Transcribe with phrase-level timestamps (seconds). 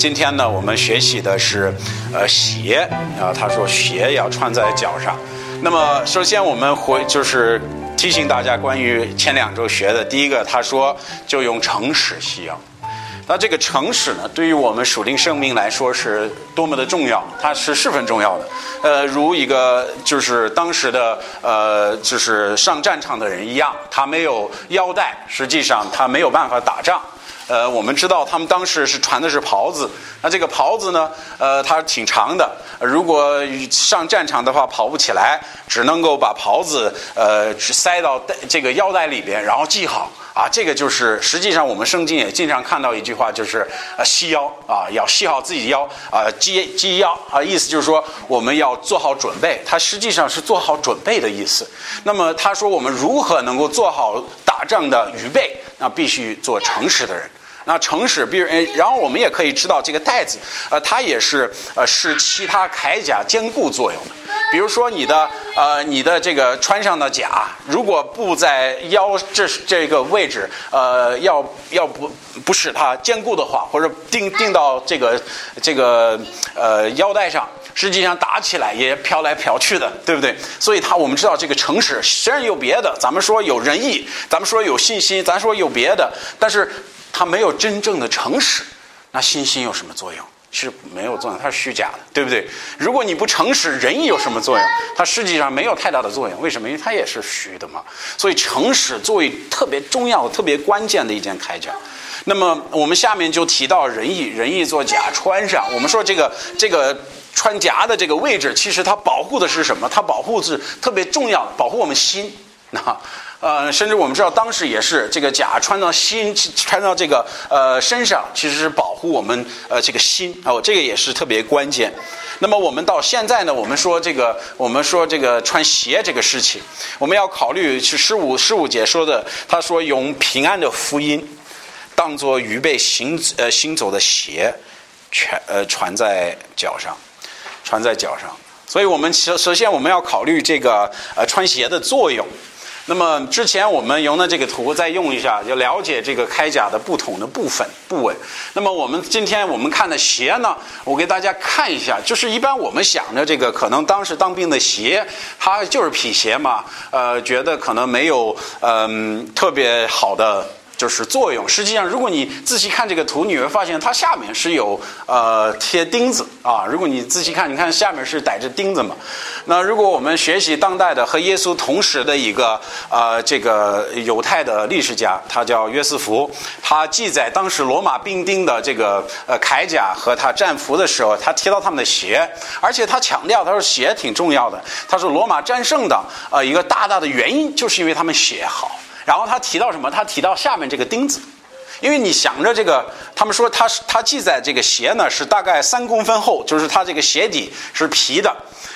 [0.00, 1.70] 今天呢，我们学习的是
[2.10, 2.88] 呃鞋
[3.20, 5.14] 啊，他说鞋要穿在脚上。
[5.60, 7.60] 那么首先我们回就是
[7.98, 12.58] 提醒大家关于前两周学的，第一个他说就用诚实需要。
[13.26, 18.48] 那这个诚实呢，对于我们属灵生命来说是多么的重要，它是十分重要的。
[18.82, 26.98] 呃，如一个就是当时的呃，就是上战场的人一样，他没有腰带，实际上他没有办法打仗。
[27.50, 29.90] 呃，我们知道他们当时是穿的是袍子，
[30.22, 33.42] 那这个袍子呢，呃，它挺长的，如果
[33.72, 40.08] 上战场的话跑不起来，只能够把袍子呃塞到这个腰带里边，然后系好。
[40.32, 43.66] 啊，这个就是实际上我们圣经也经常看到一句话，就是
[43.98, 49.60] 呃系腰啊，要系好自己腰啊，系系腰啊，意思就是说我们要做好准备。
[49.66, 51.68] 它实际上是做好准备的意思。
[52.04, 55.56] 那么他说我们如何能够做好打仗的预备？
[55.78, 57.28] 那必须做诚实的人。
[57.70, 60.38] 那诚实，比如，然后我们也可以知道这个带子，
[60.72, 64.10] 呃，它也是呃是其他铠甲坚固作用的。
[64.50, 72.10] 比如说你的呃你的这个穿上的甲，如果不在腰这这个位置，呃，要要不
[72.44, 75.22] 不使它坚固的话，或者钉钉到这个
[75.62, 76.18] 这个
[76.56, 80.34] 呃腰带上，实际上打起来也飘来飘去的，对不对？
[80.58, 86.68] 所以它我们知道这个诚实，虽然有别的，咱们说有仁义，咱们说有信心，咱说有别的，但是。
[87.12, 88.62] 它没有真正的诚实，
[89.10, 90.24] 那信心有什么作用？
[90.52, 92.44] 是没有作用，它是虚假的，对不对？
[92.76, 94.66] 如果你不诚实，仁义有什么作用？
[94.96, 96.40] 它实际上没有太大的作用。
[96.40, 96.68] 为什么？
[96.68, 97.84] 因为它也是虚的嘛。
[98.18, 101.70] 所以诚实作为特别重要、特别关键的一件铠甲。
[102.24, 105.64] 那么我们下面就提到仁义，仁义做甲穿上。
[105.72, 107.00] 我们说这个这个
[107.32, 109.88] 穿甲的这个位置，其实它保护的是什么？
[109.88, 112.36] 它保护是特别重要，保护我们心。
[112.70, 112.80] 那。
[113.40, 121.90] 呃，甚至我们知道，当时也是这个甲穿到心，穿到这个呃身上，其实是保护我们呃这个心哦，这个也是特别关键。
[122.40, 126.60] 那么我们到现在呢，我们说这个，我们说这个穿鞋这个事情，
[126.98, 131.26] 我们要考虑是十五十五节说的，他说用平安的福音
[131.94, 134.54] 当做预备行呃行走的鞋，
[135.10, 136.94] 全呃穿在脚上，
[137.64, 138.30] 穿在脚上。
[138.66, 142.26] 所以我们首首先我们要考虑这个呃穿鞋的作用。
[142.86, 148.14] 那么之前我们用的这个图再用一下，就了解这个铠甲的不同的部分部位。
[148.54, 155.06] 那么我们今天我们看的鞋呢，我给大家看一下，就是一般我们想着这个可能当时当兵的鞋，
[155.38, 160.44] 它就是皮鞋嘛，呃，觉得可能没有嗯特别好的。
[160.80, 161.46] 就是作用。
[161.46, 166.64] 实际上，如果你仔细看这个图，你会发现它下面是有呃贴钉子啊。
[166.66, 168.96] 如果你仔细看，你看下面是带着钉子嘛。
[169.44, 172.58] 那如果我们学习当代的和耶稣同时的一个
[172.88, 176.30] 呃这个犹太的历史家，他叫约瑟夫，
[176.62, 182.26] 他记载当时罗马兵丁的这个呃铠甲和他战俘的时候，他提到他们的鞋，
[182.58, 184.58] 而且他强调他说鞋挺重要的。
[184.88, 188.80] 他说罗马战胜的呃一个大大的原因就是因为他们鞋好。
[189.04, 189.90] 然后他提到什么？
[189.90, 191.20] 他提到下面这个钉子，
[191.80, 192.84] 因为你想着这个，
[193.16, 198.34] 他们说他是他记载这个鞋呢是大概三公分厚，就是它这个鞋底是皮的，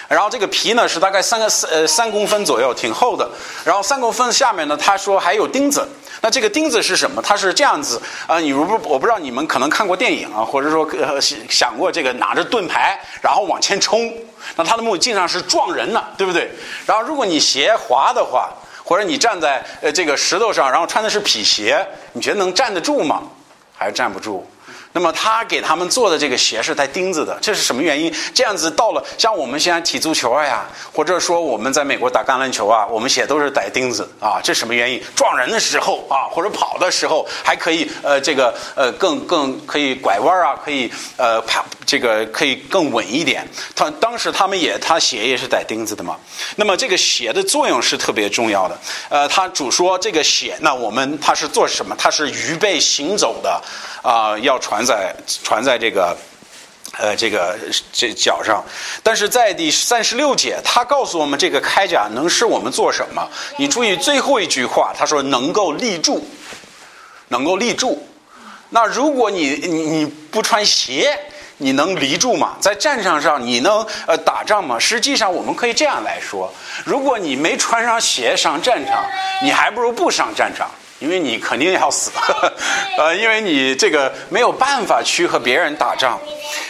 [0.09, 3.29] 然后这个皮呢是大概三个三呃三公分左右，挺厚的。
[3.65, 5.87] 然后三公分下面呢，他说还有钉子。
[6.23, 7.21] 那这个钉子是什么？
[7.21, 14.11] 它是这样子啊，你如不我不知道你们可能看过电影啊，或者说呃想过这个拿着盾牌然后往前冲，
[14.57, 16.51] 那他的目的经常是撞人呢，对不对？
[16.87, 18.51] 然后如果你鞋滑的话。
[18.85, 23.23] 或者你站在呃这个石头上，然后穿的是皮鞋，你觉得能站得住吗？
[23.75, 24.47] 还是站不住？
[24.97, 28.15] 那么他给他们做的这个鞋是带钉子的，这是什么原因？
[28.33, 35.03] 这样子到了像我们现在踢足球呀，或者说我们在美国打橄榄球啊，我们鞋都是带钉子啊，这什么原因？
[35.17, 43.45] 撞人的时候啊，或者跑的时候还可以呃这个呃更更可以拐弯啊，可以呃跑这个可以更稳一点。
[43.75, 46.17] 他当时他们也他鞋也是带钉子的嘛。
[46.55, 48.79] 那么这个鞋的作用是特别重要的。
[49.09, 51.97] 呃，他主说这个鞋，那我们他是做什么？
[51.99, 53.61] 他是预备行走的。
[54.05, 56.17] 啊，要传在传在这个，
[56.99, 57.57] 呃，这个
[57.93, 58.63] 这脚上。
[59.03, 63.29] 但是在第三十六节，他告诉我们这个铠甲能使我们做什么？
[63.59, 66.27] 你注意最后一句话，他说能够立住，
[67.29, 68.07] 能够立住。
[68.71, 71.17] 那如果你你你不穿鞋，
[71.59, 72.57] 你能立住吗？
[72.61, 74.77] 在战场上你能呃打仗吗？
[74.79, 76.53] 实际上我们可以这样来说：
[76.85, 79.05] 如果你没穿上鞋上战场，
[79.43, 80.69] 你还不如不上战场。
[81.01, 82.11] 因为你肯定要死，
[82.97, 86.19] 呃，因为你这个没有办法去和别人打仗，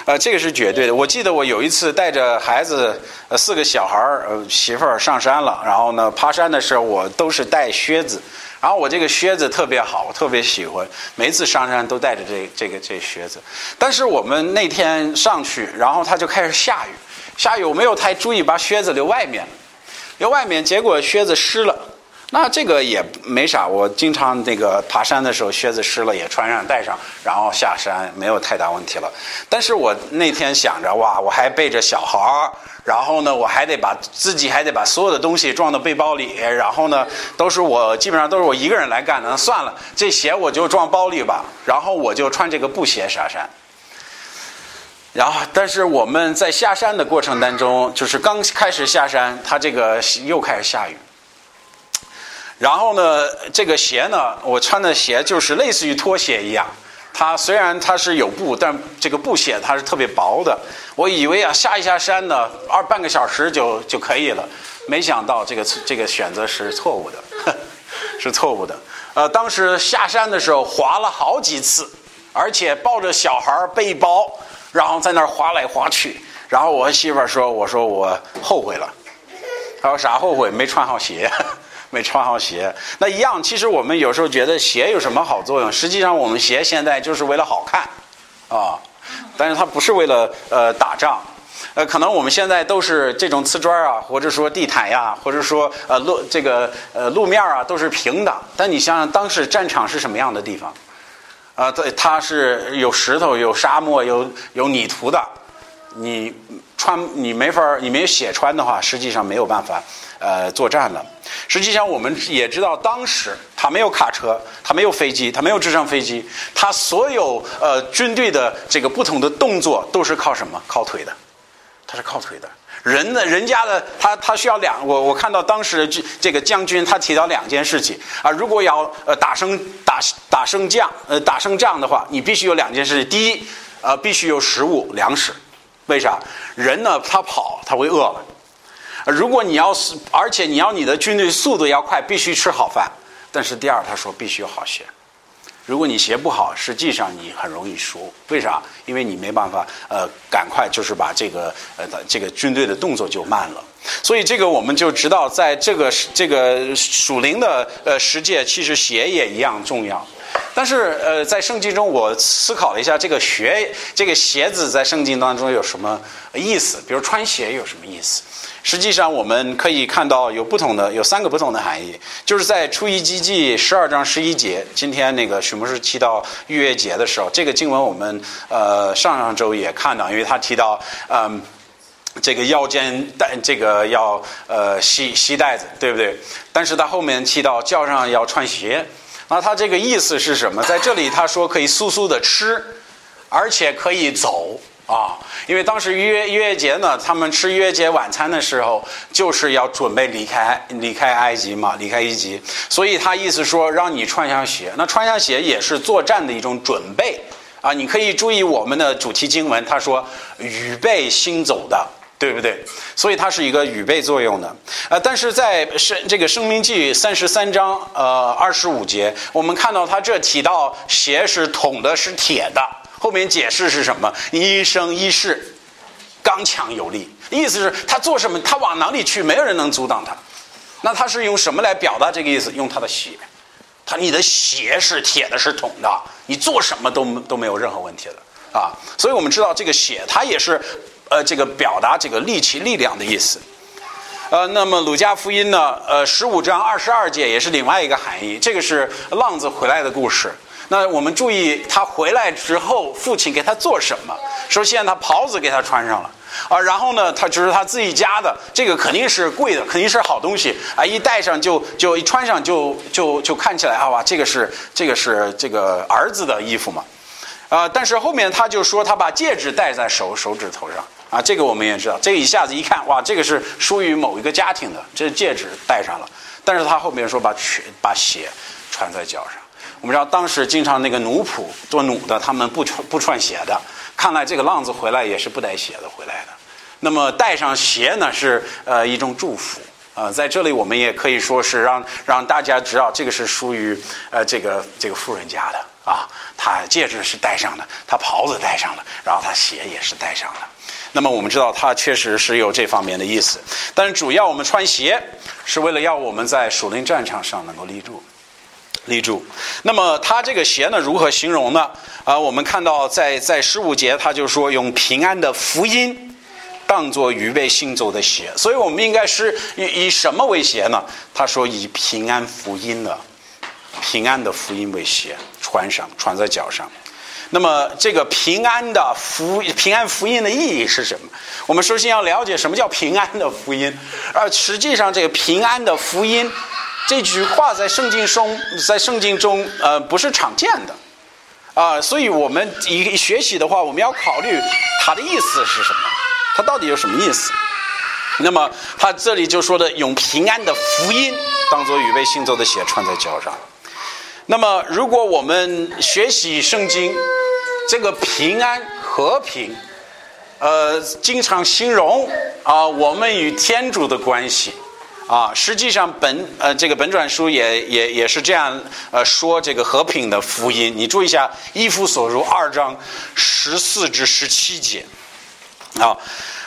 [0.06, 0.94] 呃，这个是绝对的。
[0.94, 8.20] 我记得我有一次带着孩子，呃，四个小孩儿，呃，媳妇儿上山了，然后呢，爬山的时候我都是带靴子。
[8.60, 13.38] 然后我这个靴子特别好，我特别喜欢，每次上山都带着这这个这靴子。
[13.78, 16.94] 但是我们那天上去，然后它就开始下雨，
[17.36, 19.46] 下雨我没有太注意，把靴子留外面，
[20.16, 21.78] 留外面，结果靴子湿了。
[22.34, 29.08] 那这个也没啥，我经常那个爬山的时候靴子湿了也穿上带上，然后下山没有太大问题了。
[29.48, 32.50] 但是我那天想着哇，我还背着小孩儿，
[32.82, 39.36] 然后呢我还得把自己还得把所有的东西装到背包里，然后呢都是我基本上都是我一个人来干的。
[39.36, 43.48] 算了，这鞋我就装包里吧，然后我就穿这个布鞋下山。
[45.12, 50.96] 然后，但是我们在下山的过程当中，就是刚开始下山，它这个又开始下雨。
[52.58, 56.66] 然后呢，这个鞋呢，我穿的鞋就是类似于拖鞋一样。
[57.12, 60.58] 它虽然它是有布，但这个布鞋它是特别薄的。
[60.96, 64.48] 我以为啊，下一下山呢，二半个小时就就可以了。
[64.88, 67.54] 没想到这个这个选择是错误的，
[68.20, 68.76] 是错误的。
[69.14, 71.88] 呃，当时下山的时候滑了好几次，
[72.32, 74.30] 而且抱着小孩背包，
[74.72, 76.20] 然后在那儿滑来滑去。
[76.48, 78.92] 然后我媳妇儿说：“我说我后悔了。”
[79.80, 80.50] 他说：“啥后悔？
[80.50, 81.30] 没穿好鞋。”
[81.94, 83.40] 没穿好鞋，那一样。
[83.40, 85.70] 其实我们有时候觉得鞋有什么好作用？
[85.70, 87.82] 实际上，我们鞋现在就是为了好看，
[88.48, 88.74] 啊，
[89.36, 91.22] 但是它不是为了呃打仗。
[91.74, 98.34] 呃，可能我们现在都是这种瓷砖啊，或者说地毯呀，或者说呃路这个呃路面啊都是平的。
[98.56, 100.74] 但你想想，当时战场是什么样的地方？
[101.54, 105.24] 啊，对，它是有石头、有沙漠、有有泥土的。
[105.96, 106.34] 你
[106.84, 109.82] 穿你没法你没有鞋穿的话，实际上没有办法。
[110.18, 111.04] 呃，作战了。
[111.48, 120.62] 实际上，我们也知道，当时他没有卡车，他没有飞机，他没有直升飞机，他所有呃军队的这个不同的动作都是靠什么？
[120.66, 121.12] 靠腿的，
[121.86, 122.48] 他是靠腿的。
[122.82, 124.86] 人呢，人家的他他需要两。
[124.86, 129.98] 我我看到当时的这个将军他提到两件事情啊，如果要呃打胜打
[130.28, 133.10] 打胜仗呃打胜仗的话，你必须有两件事情。
[133.10, 133.46] 第一，
[133.80, 135.34] 呃，必须有食物粮食。
[135.86, 136.18] 为啥？
[136.54, 138.24] 人呢，他跑他会饿了。
[139.06, 142.90] 如果你要是，而且你要你的军队速度要快，必须吃好饭。
[143.30, 144.82] 但是第二，他说必须有好鞋。
[145.66, 148.12] 如果你鞋不好，实际上你很容易输。
[148.28, 148.62] 为啥？
[148.86, 153.64] 因为你没办法，呃，赶快就是把这个呃的这个军队的动作就慢了。
[154.02, 160.06] 所以这个我们就知道，在这个这个属灵的呃世界，其实鞋也一样重要。
[160.54, 166.00] 但是呃，在圣经中，我思考了一下，这个鞋这个鞋子在圣经当中有什么
[166.32, 166.78] 意思？
[166.86, 168.22] 比如穿鞋有什么意思？
[168.62, 171.98] 实际上，我们可以看到有不同的，有三个不同的含义。
[172.24, 181.42] 就是在出埃及记十二章十一节，今天那个许牧师提到逾越节的时候，这个经文我们呃上上周也看到，因为他提到嗯
[182.22, 186.18] 这个腰间带这个要呃系系带子，对不对？
[186.52, 188.86] 但是他后面提到脚上要穿鞋，
[189.28, 190.62] 那他这个意思是什么？
[190.62, 192.62] 在这里他说可以速速的吃，
[193.28, 194.58] 而且可以走。
[194.86, 195.16] 啊，
[195.46, 202.38] 因为当时约约节呢，他们吃约节晚餐的时候，就是要准备离开离开埃及嘛，离开埃及，
[202.68, 204.70] 所以他意思说让你穿上鞋。
[204.76, 207.18] 那穿上鞋也是作战的一种准备
[207.62, 207.72] 啊。
[207.72, 210.06] 你可以注意我们的主题经文，他说
[210.36, 211.88] 预备行走的，
[212.24, 212.64] 对不对？
[212.96, 214.56] 所以它是一个预备作用的。
[214.88, 222.62] 呃，但是在生这个生命记三十三章呃二十五节，我们看到他这提到鞋是铜的，是铁的。
[222.98, 224.10] 后面解释是什么？
[224.32, 225.54] 一生一世，
[226.22, 227.14] 刚强有力。
[227.28, 230.16] 意思是他做什么，他往哪里去，没有人能阻挡他。
[230.80, 232.50] 那他是用什么来表达这个意思？
[232.52, 233.10] 用他的血。
[233.84, 238.72] 他你的血是铁的，是铜的，你做什么都都没有任何问题的啊。
[238.96, 240.58] 所以我们知道这个血，它也是
[241.14, 243.40] 呃这个表达这个力气、力量的意思。
[244.30, 245.78] 呃，那么鲁家福音呢？
[245.86, 248.36] 呃，十五章二十二节也是另外一个含义。
[248.36, 250.34] 这个是浪子回来的故事。
[250.68, 254.16] 那我们注意，他回来之后，父亲给他做什么？
[254.48, 256.10] 首先，他袍子给他穿上了，
[256.48, 260.84] 啊，然后呢，他就是他自己家的，这个肯定是贵的，肯定是好东西啊！
[260.84, 266.82] 一戴上就就一穿上就就就看起来啊哇，这个是这个是这个儿子的衣服嘛，
[267.50, 267.68] 啊！
[267.68, 270.82] 但是后面他就说他把戒指戴在手手指头上
[271.14, 276.10] 啊，这个我们也知道，这个一下子一看哇，这个是属于某一个家庭的，这戒指戴上了，
[276.44, 278.28] 但是他后面说把鞋把鞋
[278.68, 279.34] 穿在脚上。
[279.80, 283.60] 我们知道，当时经常那个奴仆做奴的，他们不穿不穿鞋的。
[283.96, 286.32] 看来这个浪子回来也是不带鞋的回来的。
[286.80, 289.60] 那么带上鞋呢，是呃一种祝福
[289.94, 290.10] 啊。
[290.10, 293.80] 在这里，我们也可以说是让让大家知道，这个是属于
[294.10, 296.08] 呃这个这个富人家的啊。
[296.36, 300.48] 他戒指是戴上的，他袍子戴上了，然后他鞋也是戴上了。
[300.96, 303.40] 那么我们知道，他确实是有这方面的意思。
[303.74, 305.02] 但是主要我们穿鞋
[305.44, 308.00] 是为了要我们在属灵战场上能够立住。
[308.86, 309.24] 立住。
[309.62, 311.68] 那么他这个鞋呢，如何形容呢？
[312.04, 316.16] 啊，我们看到在在十五节，他就说用平安的福音
[316.66, 318.30] 当做预备行走的鞋。
[318.36, 320.80] 所以我们应该是以以什么为鞋呢？
[321.12, 322.96] 他说以平安福音的
[323.80, 326.70] 平安的福音为鞋，穿上穿在脚上。
[327.34, 331.08] 那么这个平安的福平安福音的意义是什么？
[331.48, 333.76] 我们首先要了解什么叫平安的福音。
[334.12, 336.30] 而实际上，这个平安的福音
[336.86, 340.72] 这句话在圣经中，在圣经中呃不是常见的
[341.54, 344.38] 啊，所以我们一学习的话，我们要考虑
[344.82, 345.80] 它的意思是什么，
[346.36, 347.32] 它到底有什么意思？
[348.18, 348.48] 那么
[348.78, 351.12] 他这里就说的用平安的福音
[351.50, 353.34] 当做预备行走的鞋穿在脚上。
[354.26, 356.94] 那么，如果我们学习圣经，
[357.68, 359.54] 这个平安和平，
[360.38, 362.08] 呃，经常形容
[362.42, 364.52] 啊，我们与天主的关系
[365.06, 368.58] 啊，实际上本呃这个本转书也也也是这样
[368.90, 370.72] 呃说这个和平的福音。
[370.74, 372.74] 你注意一下，一夫所入二章
[373.14, 374.86] 十四至十七节
[375.78, 375.94] 啊，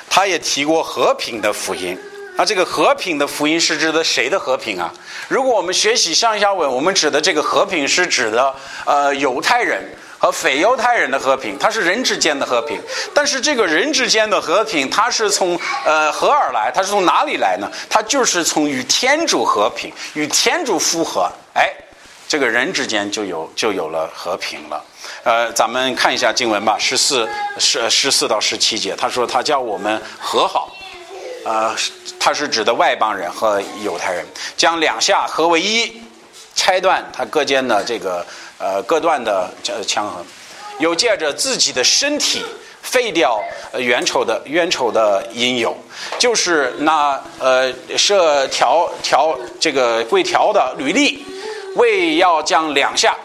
[0.10, 1.96] 他也提过和平的福音。
[2.38, 4.94] 那这个和平的福音是指的谁的和平啊？
[5.28, 9.84] 如果我们学习上下文，我们指的这个和平是指的呃犹太人
[10.20, 12.80] 和非犹太人的和平，它是人之间的和平。
[13.12, 16.72] 但是这个人之间的和平，它是从呃何而来？
[16.72, 17.68] 它是从哪里来呢？
[17.90, 21.28] 它就是从与天主和平，与天主复合。
[21.56, 21.74] 哎，
[22.28, 24.86] 这个人之间就有就有了和平了。
[25.24, 27.28] 呃，咱们看一下经文吧，十四
[27.58, 30.72] 十十四到十七节，他说他叫我们和好。
[31.48, 31.74] 呃，
[32.20, 34.26] 它是指的外邦人和犹太人，
[34.58, 36.02] 将两下合为一，
[36.54, 38.26] 拆断它各间的这个
[38.58, 39.50] 呃各段的
[39.88, 40.26] 枪痕，
[40.80, 42.44] 又借着自己的身体
[42.82, 43.42] 废掉
[43.78, 45.74] 冤仇的冤仇的因由，
[46.20, 51.26] 就是那呃设条条这个跪条的履历，
[51.76, 53.16] 为要将两下。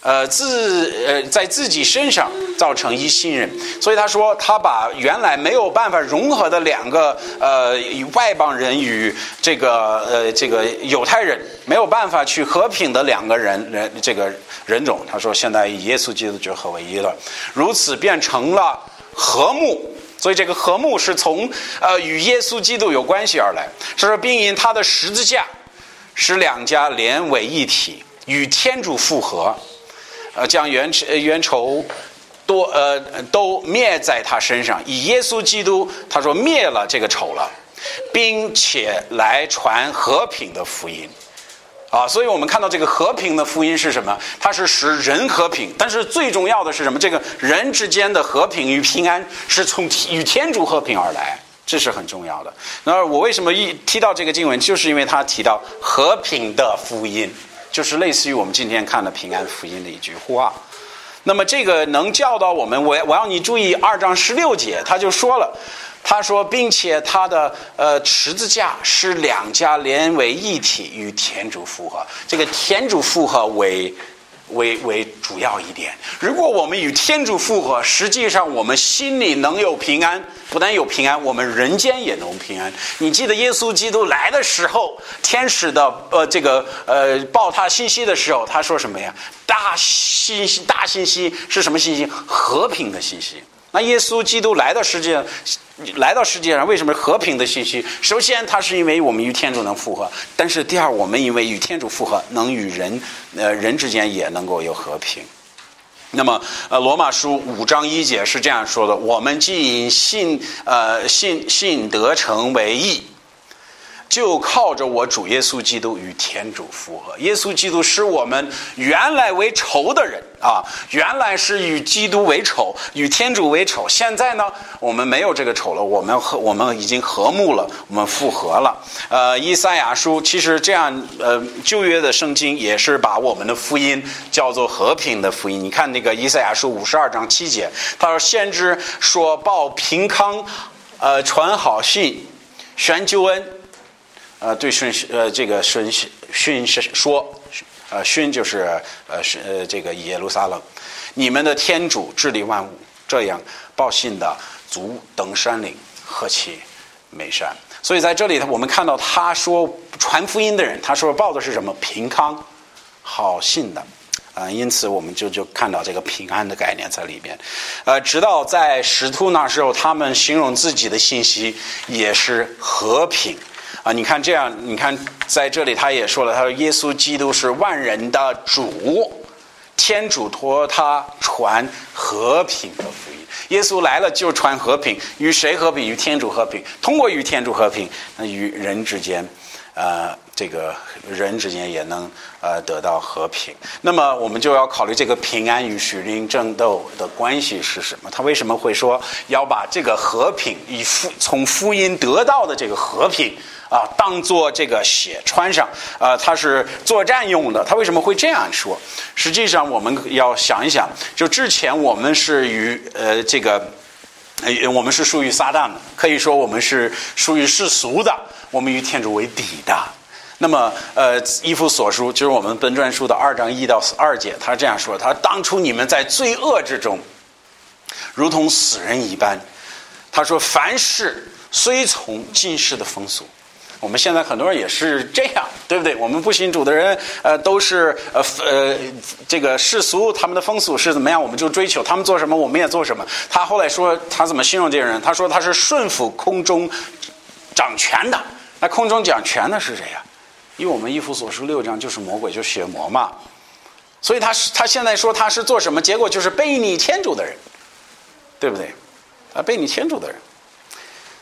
[0.00, 3.50] 呃，自呃在自己身上造成一信任，
[3.80, 7.74] 所以他说他把原来没有办法融合的两个呃
[8.14, 9.12] 外邦人与
[9.42, 14.32] 这个呃这个犹太人没有办法去和平的两个人人这个
[14.66, 17.12] 人种，他说现在耶稣基督就合为一了，
[17.52, 18.78] 如此变成了
[19.12, 21.50] 和睦，所以这个和睦是从
[21.80, 25.44] 呃与耶稣基督有关系而来，所以说并因他的十字架
[26.14, 29.52] 使两家连为一体，与天主复合。
[30.38, 30.88] 呃，将冤
[31.20, 31.84] 冤仇
[32.46, 33.00] 多呃
[33.32, 37.50] 都灭在他身上，以耶稣基督他说灭了这个仇了，
[38.12, 41.10] 并且来传和平的福音
[41.90, 44.16] 啊，所以我们看到这个和平的福音是什么？
[44.38, 46.98] 它是使人和平，但是最重要的是什么？
[46.98, 52.52] 这个人之间的和平与平安是从与天主和平而来，这是很重要的。
[52.84, 57.28] 那我为什么一提到这个经文，就是因为他提到和平的福音。
[57.70, 60.52] 就是类似于我们今天看的平安福音的一句话，
[61.24, 65.56] 那么这个能教导我们，我我要你注意二章十六节，他就说了，
[66.02, 73.94] 他说，并且他的呃十字架是两家连为一体，与天主复合，这个天主复合为。
[74.50, 75.92] 为为主要一点。
[76.18, 82.72] 如果我们与天主复合，实际上我们心里能有平安，不但有平安，我们人间也能平安。
[82.98, 89.14] 你记得耶稣基督来的时候，天使的呃这个呃报他信息的时候，他说什么呀？
[89.46, 92.06] 大信息，大信息是什么信息？
[92.26, 93.42] 和平的信息。
[93.70, 95.22] 那耶稣基督来到世界，
[95.96, 97.84] 来到世界上，为什么和平的信息？
[98.00, 100.06] 首先，他是因为我们与天主能复合；
[100.36, 103.00] 但是，第二，我们因为与天主复合，能与人，
[103.36, 105.22] 呃，人之间也能够有和平。
[106.12, 113.02] 那么，呃，罗马书五章一节是这样说的：我们既因信，呃，信信得成为义。
[114.08, 117.14] 就靠着我主耶稣基督与天主复合。
[117.18, 123.88] 耶稣基督是我们原来为仇的人啊，原来是与基督为仇，与天主为仇。
[123.88, 124.44] 现在呢，
[124.80, 128.76] 我们没有这个仇了，我们和我们已经和睦了，我们复合了。
[129.08, 135.62] 呃，以赛亚书其实这样，呃，旧约的圣经也是把我们的福音叫做和平的福音。
[135.62, 140.44] 你看那个以赛亚书五十二章七节，他说：“先知说报平康，
[140.98, 142.26] 呃，传好信，
[142.76, 143.44] 宣救恩。”
[144.40, 145.90] 呃，对顺呃这个顺
[146.32, 147.28] 训是说，
[147.90, 148.68] 呃勋就是
[149.08, 150.60] 呃是呃这个耶路撒冷，
[151.14, 152.70] 你们的天主治理万物，
[153.06, 153.40] 这样
[153.74, 154.36] 报信的
[154.68, 156.58] 足登山岭，何其
[157.10, 157.56] 美善！
[157.82, 162.44] 所以在这里，我们看到他说传福音的人，他说报的是什么平康
[163.02, 163.82] 好信的
[164.34, 167.38] 啊，因此我们就就看到这个平安的概念在里边。
[167.84, 173.38] 呃，直到在使徒那时候，他们形容自己的信息也是和平。
[173.88, 174.94] 啊，你看这样，你看
[175.26, 179.10] 在这里他也说了，他说耶稣基督是万人的主，
[179.78, 183.26] 天主托他传和平的福音。
[183.48, 185.88] 耶稣来了就传和平，与谁和平？
[185.88, 186.62] 与天主和平。
[186.82, 189.26] 通过与天主和平，那与人之间，
[189.72, 190.72] 呃，这个
[191.10, 192.08] 人之间也能
[192.40, 193.52] 呃得到和平。
[193.80, 198.08] 那么我们就要考虑这个平安与属灵争斗的关系是什么？
[198.08, 203.36] 他为什么会说要把这个和平以福从福音得到的这个和平？
[203.68, 205.68] 啊，当做这个血穿上，
[205.98, 207.62] 啊，它是作战用的。
[207.62, 208.78] 他为什么会这样说？
[209.14, 213.70] 实际上，我们要想一想，就之前我们是与呃这个，
[214.72, 218.10] 我们是属于撒旦的，可以说我们是属于世俗的，
[218.50, 219.76] 我们与天主为敌的。
[220.38, 226.98] 那么，呃，依夫所书就是我们本传书的二章一到二节，他这样说：他当初你们在罪恶之中，
[228.14, 229.36] 如同死人一般。
[230.12, 233.26] 他说，凡事虽从今世的风俗。
[233.80, 235.94] 我们现在很多人也是这样，对不对？
[235.96, 238.76] 我们不信主的人，呃，都是呃呃，
[239.28, 243.06] 这个世俗他们的风俗是怎么样，我们就追求他们做什么，我们也做什么。
[243.30, 245.00] 他后来说，他怎么形容这些人？
[245.00, 246.68] 他说他是顺服空中
[247.54, 248.20] 掌权的。
[248.60, 250.02] 那空中掌权的是谁呀？
[250.58, 253.12] 因为我们一夫所书六章就是魔鬼，就是血魔嘛。
[254.02, 255.80] 所以他是他现在说他是做什么？
[255.80, 257.34] 结果就是被你天主的人，
[258.38, 258.74] 对不对？
[259.32, 260.16] 啊，被你天主的人。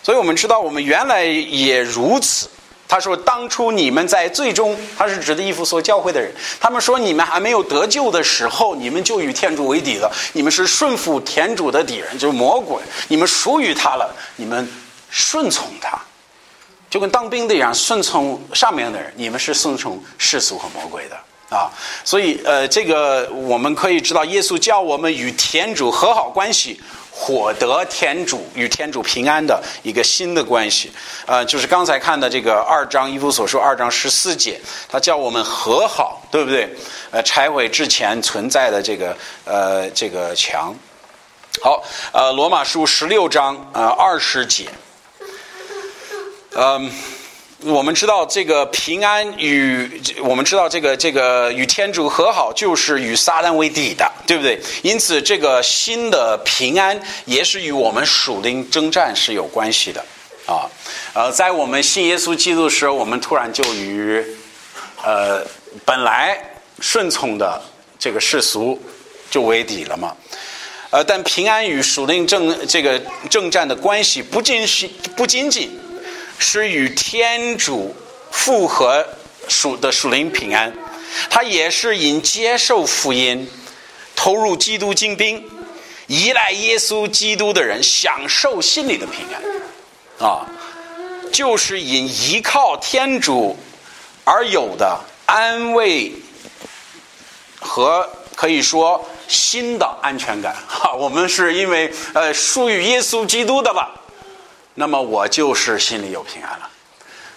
[0.02, 2.48] 所以我们知道，我们原来也如此。
[2.88, 6.32] 他说：“当初你们在最终，他是指的伊夫所教会的人。
[6.60, 10.08] 他们说，你们还没有得救的时候，你们就与天主为敌了。
[10.34, 12.80] 你们是顺服天主的敌人，就是魔鬼。
[13.08, 14.70] 你们属于他了，你们
[15.10, 16.00] 顺从他，
[16.96, 19.12] 就跟当兵的一样，顺从上面的人。
[19.16, 21.16] 你们是顺从世俗和魔鬼的
[21.54, 21.68] 啊。
[22.02, 26.80] 所以，呃，这个我们可以知道，耶稣教我们与天主和好关系。”
[27.18, 30.92] 获得天主与天主平安的一个新的关系，
[31.24, 36.68] 呃，就是刚才看的这个二章一夫所说二章十四节，他叫我们和好，对不对？
[37.10, 40.74] 呃，拆毁之前存在的这个呃这个墙。
[41.62, 44.66] 好，呃，罗马书十六章呃二十节，
[46.56, 46.90] 嗯。
[47.62, 54.60] 我们知道这个平安与我们知道这个这个与天主和好，就是与撒旦为敌的，对不对？
[54.82, 60.04] 因此，这个新的平安也是与我们属灵征战是有关系的
[60.44, 60.68] 啊。
[61.14, 64.22] 呃，在我们信耶稣基督的时候，我们突然就与
[65.02, 65.42] 呃
[65.86, 66.38] 本来
[66.78, 67.60] 顺从的
[67.98, 68.78] 这个世俗
[69.30, 70.14] 就为敌了嘛。
[70.90, 75.70] 呃，但平安与属灵正这个征战的关系，不仅是不仅仅。
[76.38, 77.94] 是与天主
[78.30, 79.06] 复合
[79.48, 80.72] 属的属灵平安，
[81.30, 83.48] 他也是因接受福音、
[84.14, 85.42] 投入基督精兵、
[86.06, 90.46] 依赖耶稣基督的人享受心里的平安，啊，
[91.32, 93.56] 就是因依靠天主
[94.24, 96.12] 而有的安慰
[97.60, 100.54] 和可以说新的安全感。
[100.68, 104.02] 哈，我们是因为呃属于耶稣基督的了。
[104.78, 106.68] 那么我就是心里有平安了，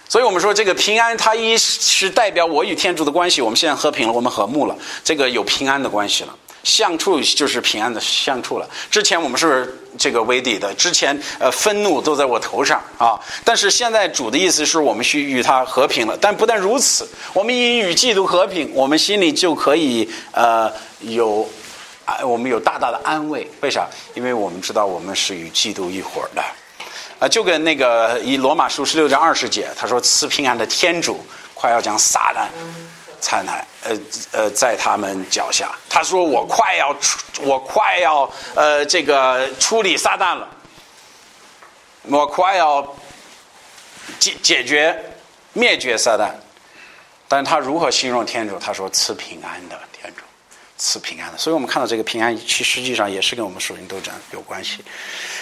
[0.08, 8.68] 所以我们说这个平安，它一是代表我与天主的关系，我们现在和平了，我们和睦了，这个有平安的关系了，相处就是平安的相处了。
[8.90, 16.14] 之前我们是这个为敌的，之前呃愤怒都在我头上啊，但是现在主的意思是我们需与他和平了。
[16.20, 21.48] 但不但如此，我们因与基督和平，我们心里就可以呃有
[22.04, 23.50] 啊，我们有大大的安慰。
[23.62, 23.88] 为啥？
[24.14, 26.44] 因为我们知道我们是与基督一伙的。
[27.20, 32.48] 啊，就跟那个以罗马书十六章二十节，他说赐平安的天主快要将撒旦
[33.20, 33.96] 踩来，呃
[34.32, 35.70] 呃，在他们脚下。
[35.90, 40.48] 他说我快要出，我快要呃这个处理撒旦了，
[42.04, 42.82] 我快要
[44.18, 44.98] 解解决
[45.52, 46.30] 灭绝撒旦。
[47.28, 48.58] 但他如何形容天主？
[48.58, 50.22] 他说赐平安的天主，
[50.78, 51.36] 赐平安的。
[51.36, 54.82] 所以我们看到这个平安，其实际上也是跟我们属灵斗争有关系。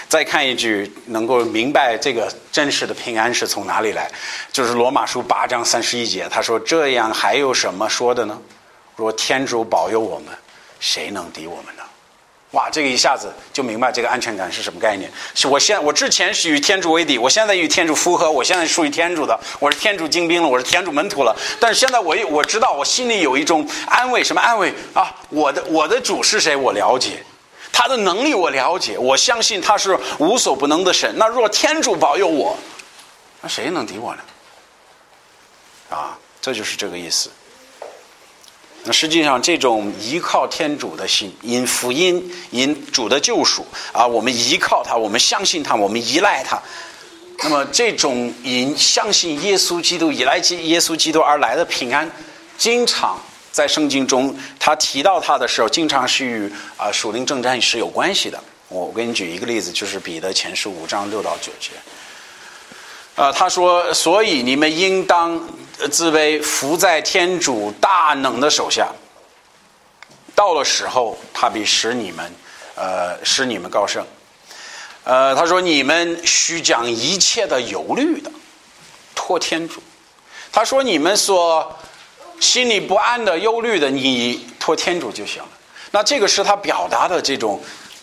[0.09, 4.11] 再看一句，能够明白这个真实的平安是从哪里来，
[4.51, 8.39] 就是罗马书八章三十一节，他说：“这样还有什么说的呢？
[8.97, 10.29] 若天主保佑我们，
[10.81, 11.83] 谁能敌我们呢？”
[12.53, 15.13] 哇，这个一下子就明白这个安全感是什么概念。
[15.35, 21.37] 是我现我之前是与天主为敌，我现在与天主复合，我现在属于天主的，我是天主精兵了，我是天主门徒了。
[21.61, 25.15] 但是现在我我知道，我心里有一种安慰，什么安慰啊？
[25.29, 26.57] 我的我的主是谁？
[26.57, 27.23] 我了解。
[27.79, 31.15] 他的能力我了解，我相信他是无所不能的神。
[31.17, 32.59] 那若天主保佑我，
[33.41, 34.21] 那谁能敌我呢？
[35.89, 37.31] 啊，这就是这个意思。
[38.83, 46.61] 那实际上，这种依靠天主的心，因福音，因主的救赎啊，我们依靠他，我们相信他，我们依赖他，
[47.45, 52.11] 那么这种因相信耶稣基督以来耶稣基督而来的平安，
[52.57, 58.43] 经常在圣经中他提到他的时候，经常是与啊属灵征战是有关系的。
[58.69, 61.71] 我我给你举一个例子，就是彼得前书五章六到九节。
[63.17, 65.41] 啊，他说：“所以你们应当
[65.91, 68.93] 自为服在天主大能的手下。
[70.37, 72.33] 到了时候，他必使你们，
[72.77, 74.07] 呃，使你们高升。
[75.03, 78.31] 呃，他说你们需将一切的忧虑的
[79.17, 79.83] 托天主。
[80.53, 81.77] 他说你们所
[82.41, 85.49] 心里不安的忧虑的，你托天主就行了。
[85.91, 87.61] 那这个是他表达的这种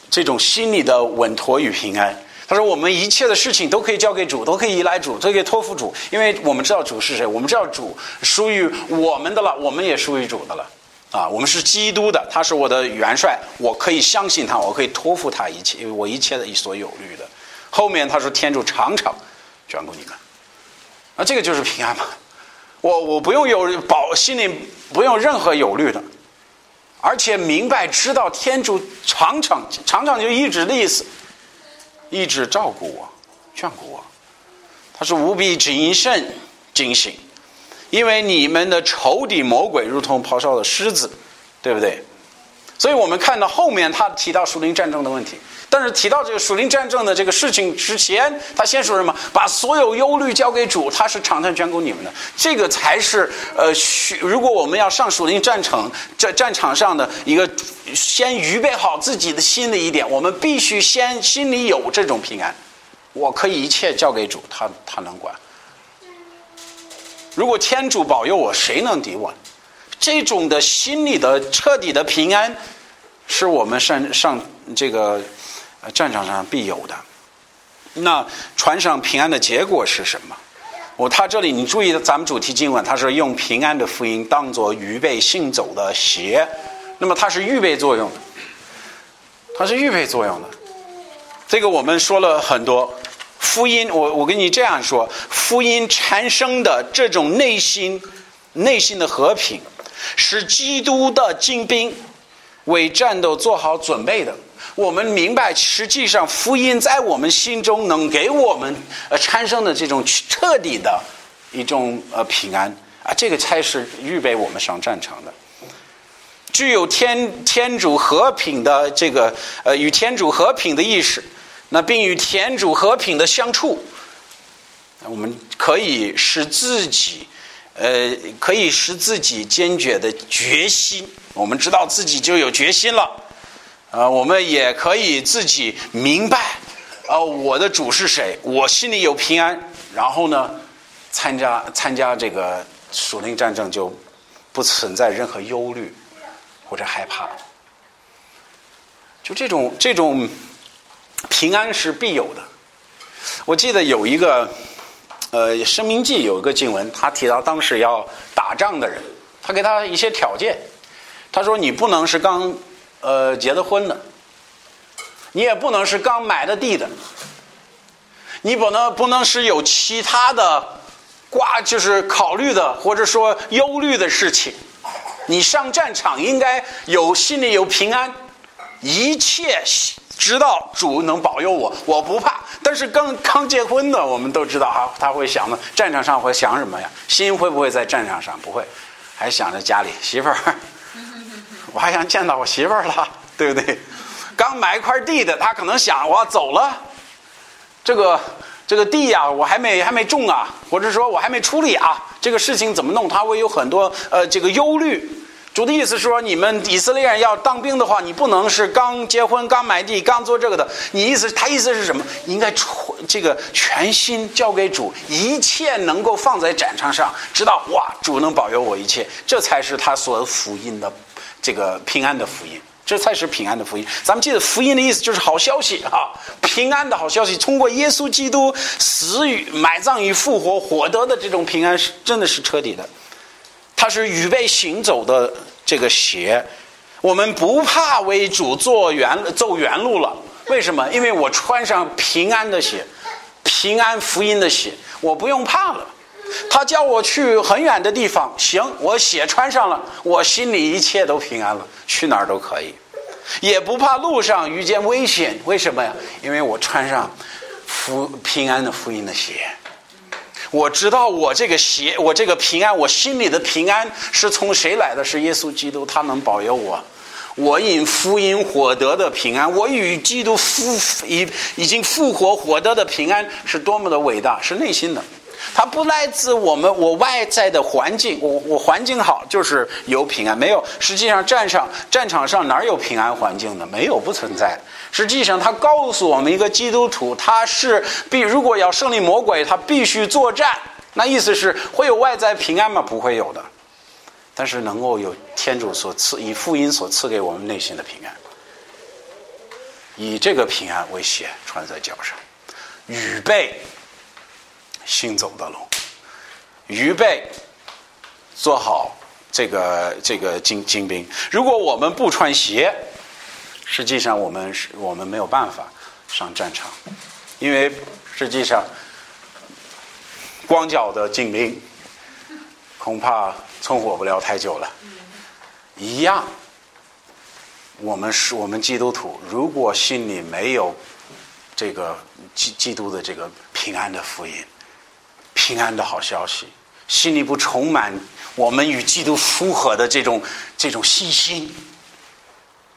[0.10, 2.16] 这种心理的稳妥与平安。”
[2.48, 10.64] 他说：“我们一切的事情都可以交给主，都可以依赖主，都可以托付主，因为我们知道主是谁，我们知道主属于我们的了，我们也属于主的了。
[11.12, 17.26] 啊，我们是基督的，他是我的元帅，我可以相信他，我可以托付他一切，因为我一切的所有虑的。
[17.72, 19.16] 后面他说：天主常常
[19.68, 20.14] 眷顾你们，
[21.16, 22.06] 那，这个就是平安嘛。
[22.86, 24.48] 我我不用有保心里
[24.94, 26.04] 不用任何忧虑的，
[27.02, 31.04] 而且明白知道天主常常常常就一直的意思。”
[32.12, 33.10] 一直照顾我，
[33.58, 34.06] 眷顾我，
[34.94, 36.32] 他是无比谨慎
[36.76, 37.18] 警醒，
[37.90, 41.10] 因为你们的仇敌魔鬼如同咆哮的狮子，
[41.64, 42.04] 对不对？
[42.78, 45.38] 所以我们看到后面他提到属灵战争的问题，
[45.70, 49.16] 但是提到这个属灵战争的这个事情之前，他先说什么？
[49.32, 52.14] 把所有忧虑交给主，他是常常眷顾你们的。
[52.36, 53.74] 这个才是呃，
[54.20, 57.50] 如果我们要上属灵战场，在战场上的一个。
[57.94, 62.54] 先预备好自己的心的一点，我们必须先心里有这种平安。
[63.14, 65.34] 我可以一切交给主，他他能管。
[67.36, 69.32] 如果天主保佑我，谁能敌我？
[70.06, 72.56] 这种的心理的彻底的平安，
[73.26, 74.40] 是我们上上
[74.76, 75.20] 这个
[75.96, 76.94] 战场上必有的。
[77.96, 78.24] 那
[78.56, 80.38] 传上平安的结果是什么？
[80.96, 86.48] 我他这里你注意，咱们主题经文，他说用平安的福音当做预备行走的鞋。
[87.00, 88.20] 那么它是预备作用的，
[89.58, 90.48] 它是预备作用的。
[91.48, 92.94] 这个我们说了很多，
[93.40, 98.00] 福音，我我跟你这样说，福音产生的这种内心
[98.54, 99.60] 内心的和平，
[100.16, 101.94] 是基督的精兵
[102.66, 104.36] 为战斗做好准备的。
[104.74, 108.76] 我们明白，实际上福音在我们心中能给我们
[109.10, 111.02] 呃产生的这种彻底的
[111.52, 112.70] 一种呃平安
[113.04, 115.34] 啊，这个才是预备我们上战场的。
[116.52, 121.24] 具有天天主和平的这个呃与天主和平的意识，
[121.70, 123.84] 那并与天主和平的相处，
[125.04, 127.28] 我们可以使自己
[127.76, 131.08] 呃可以使自己坚决的决心。
[131.34, 133.24] 我们知道自己就有决心了，
[133.92, 136.58] 啊，我们也可以自己明白，
[137.08, 140.50] 啊，我的主是谁，我心里有平安，然后呢，
[141.12, 143.94] 参加参加这个属灵战争就
[144.52, 145.94] 不存在任何忧虑。
[146.68, 147.30] 或者害怕，
[149.22, 150.28] 就这种这种
[151.30, 152.42] 平安是必有的。
[153.46, 154.52] 我记得有一个
[155.36, 159.04] 呃《生命记》有一个经文，他提到当时要打仗的人，
[159.42, 160.58] 他给他一些条件。
[161.30, 162.54] 他说：“你不能是刚
[163.02, 164.00] 呃结的婚的，
[165.34, 166.88] 你也不能是刚买的地的，
[168.44, 170.66] 你不能不能是有其他的
[171.30, 174.54] 挂就是考虑的或者说忧虑的事情。”
[175.28, 178.14] 你上战场应该有心里有平安，
[178.80, 179.62] 一切
[180.18, 182.42] 知道主能保佑我，我不怕。
[182.64, 186.90] 但是刚刚结婚的，我们都知道啊，他会想的战场上会想什么呀？
[187.08, 188.40] 心会不会在战场上？
[188.40, 188.64] 不会，
[189.16, 190.38] 还想着家里媳妇儿，
[191.74, 193.80] 我还想见到我媳妇儿了，对不对？
[194.36, 196.76] 刚买一块地的，他可能想我走了，
[197.84, 198.20] 这个。
[198.68, 203.08] 这个地呀，我还没还没种啊，或者说我还没处理啊，这个事情怎么弄？
[203.08, 205.08] 他会有很多呃这个忧虑。
[205.56, 210.68] 主的意思是说，你们以色列人要当兵的话，你不能是刚结婚、刚买地、刚做这个的。
[210.92, 212.06] 你意思，他意思是什么？
[212.26, 212.68] 应该全
[213.08, 220.92] 这个全心交给主，一切能够放在战场上，知道哇，主能保佑我一切，这才是他所福音的
[221.42, 222.62] 这个平安的福音。
[222.86, 223.88] 这才是平安的福音。
[224.04, 227.38] 咱们记得福音的意思就是好消息啊，平安的好消息。
[227.38, 232.88] 通过耶稣基督死与埋葬与复活获得的这种平安是真的是彻底的。
[233.76, 235.32] 它是预备行走的
[235.66, 236.44] 这个鞋，
[237.02, 240.16] 我们不怕为主做原走原路了。
[240.48, 240.88] 为什么？
[240.92, 242.86] 因为我穿上平安的鞋，
[243.44, 245.86] 平安福音的鞋，我不用怕了。
[246.50, 252.74] 他叫我去很远的地方，行，我鞋穿上了，我心里一切都平安了，去哪儿都可以，
[253.42, 255.38] 也不怕路上遇见危险。
[255.46, 255.94] 为什么呀？
[256.24, 257.10] 因为我穿上
[257.68, 259.48] 福平安的福音的鞋。
[260.56, 265.04] 我知道我这个邪，我这个平安，我心里的平安是从谁来的？
[265.04, 266.82] 是耶稣基督，他能保佑我。
[267.36, 275.04] 我因福音获得的平安，我与基督复已已经复活获得的平安，是多么的伟大，是内心的。
[275.58, 280.62] 它不来自我们我外在的环境，我我环境好就是有平安，没有。
[280.82, 283.66] 实际上战场战场上哪有平安环境呢？
[283.72, 284.60] 没有，不存在。
[284.92, 290.50] 实际上，他告诉我们一个基督徒，他是必如果要胜利魔鬼，他必须作战。
[290.94, 292.82] 那意思是会有外在平安吗？
[292.82, 293.42] 不会有的。
[294.34, 298.14] 但是能够有天主所赐以福音所赐给我们内心的平安，
[299.96, 302.18] 以这个平安为鞋穿在脚上，
[302.88, 303.62] 预备
[304.86, 305.58] 行走的路，
[306.68, 307.28] 预备
[308.36, 308.96] 做好
[309.32, 311.06] 这个这个精精兵。
[311.30, 312.74] 如果我们不穿鞋，
[313.66, 315.68] 实际上我们是我们没有办法
[316.08, 316.70] 上战场，
[317.40, 317.72] 因为
[318.16, 318.64] 实际上
[320.48, 321.62] 光脚的精兵
[322.78, 323.36] 恐怕。
[323.62, 324.72] 存活不了太久了，
[325.76, 326.24] 一样。
[327.80, 330.72] 我们是我们基督徒，如果心里没有
[331.56, 331.98] 这个
[332.36, 334.36] 基基督的这个平安的福音、
[335.36, 336.48] 平安的好消息，
[336.88, 337.94] 心里不充满
[338.36, 340.20] 我们与基督符合的这种
[340.58, 341.54] 这种信心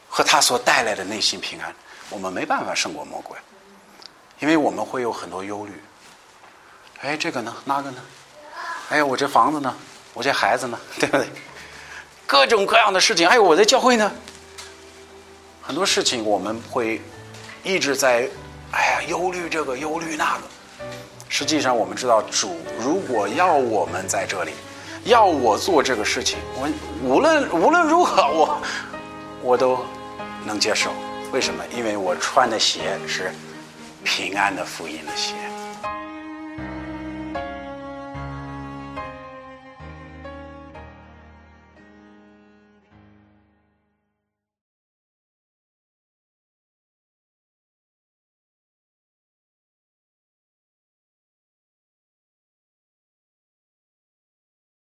[0.07, 1.73] 和他所带来的内心平安，
[2.09, 3.35] 我们没办法胜过魔鬼，
[4.39, 5.71] 因为我们会有很多忧虑。
[7.01, 7.55] 哎，这个呢？
[7.63, 8.01] 那个呢？
[8.89, 9.73] 哎，我这房子呢？
[10.13, 11.27] 我这孩子呢，对不对？
[12.27, 14.11] 各种各样的事情，哎我在教会呢，
[15.61, 17.01] 很多事情我们会
[17.63, 18.29] 一直在，
[18.71, 20.43] 哎呀，忧虑这个，忧虑那个。
[21.29, 24.51] 实际上，我们知道，主如果要我们在这里，
[25.05, 26.67] 要我做这个事情，我
[27.03, 28.61] 无论无论如何，我
[29.43, 29.79] 我都
[30.43, 30.89] 能接受。
[31.31, 31.63] 为什么？
[31.71, 33.31] 因为我穿的鞋是
[34.03, 35.35] 平安的福音的鞋。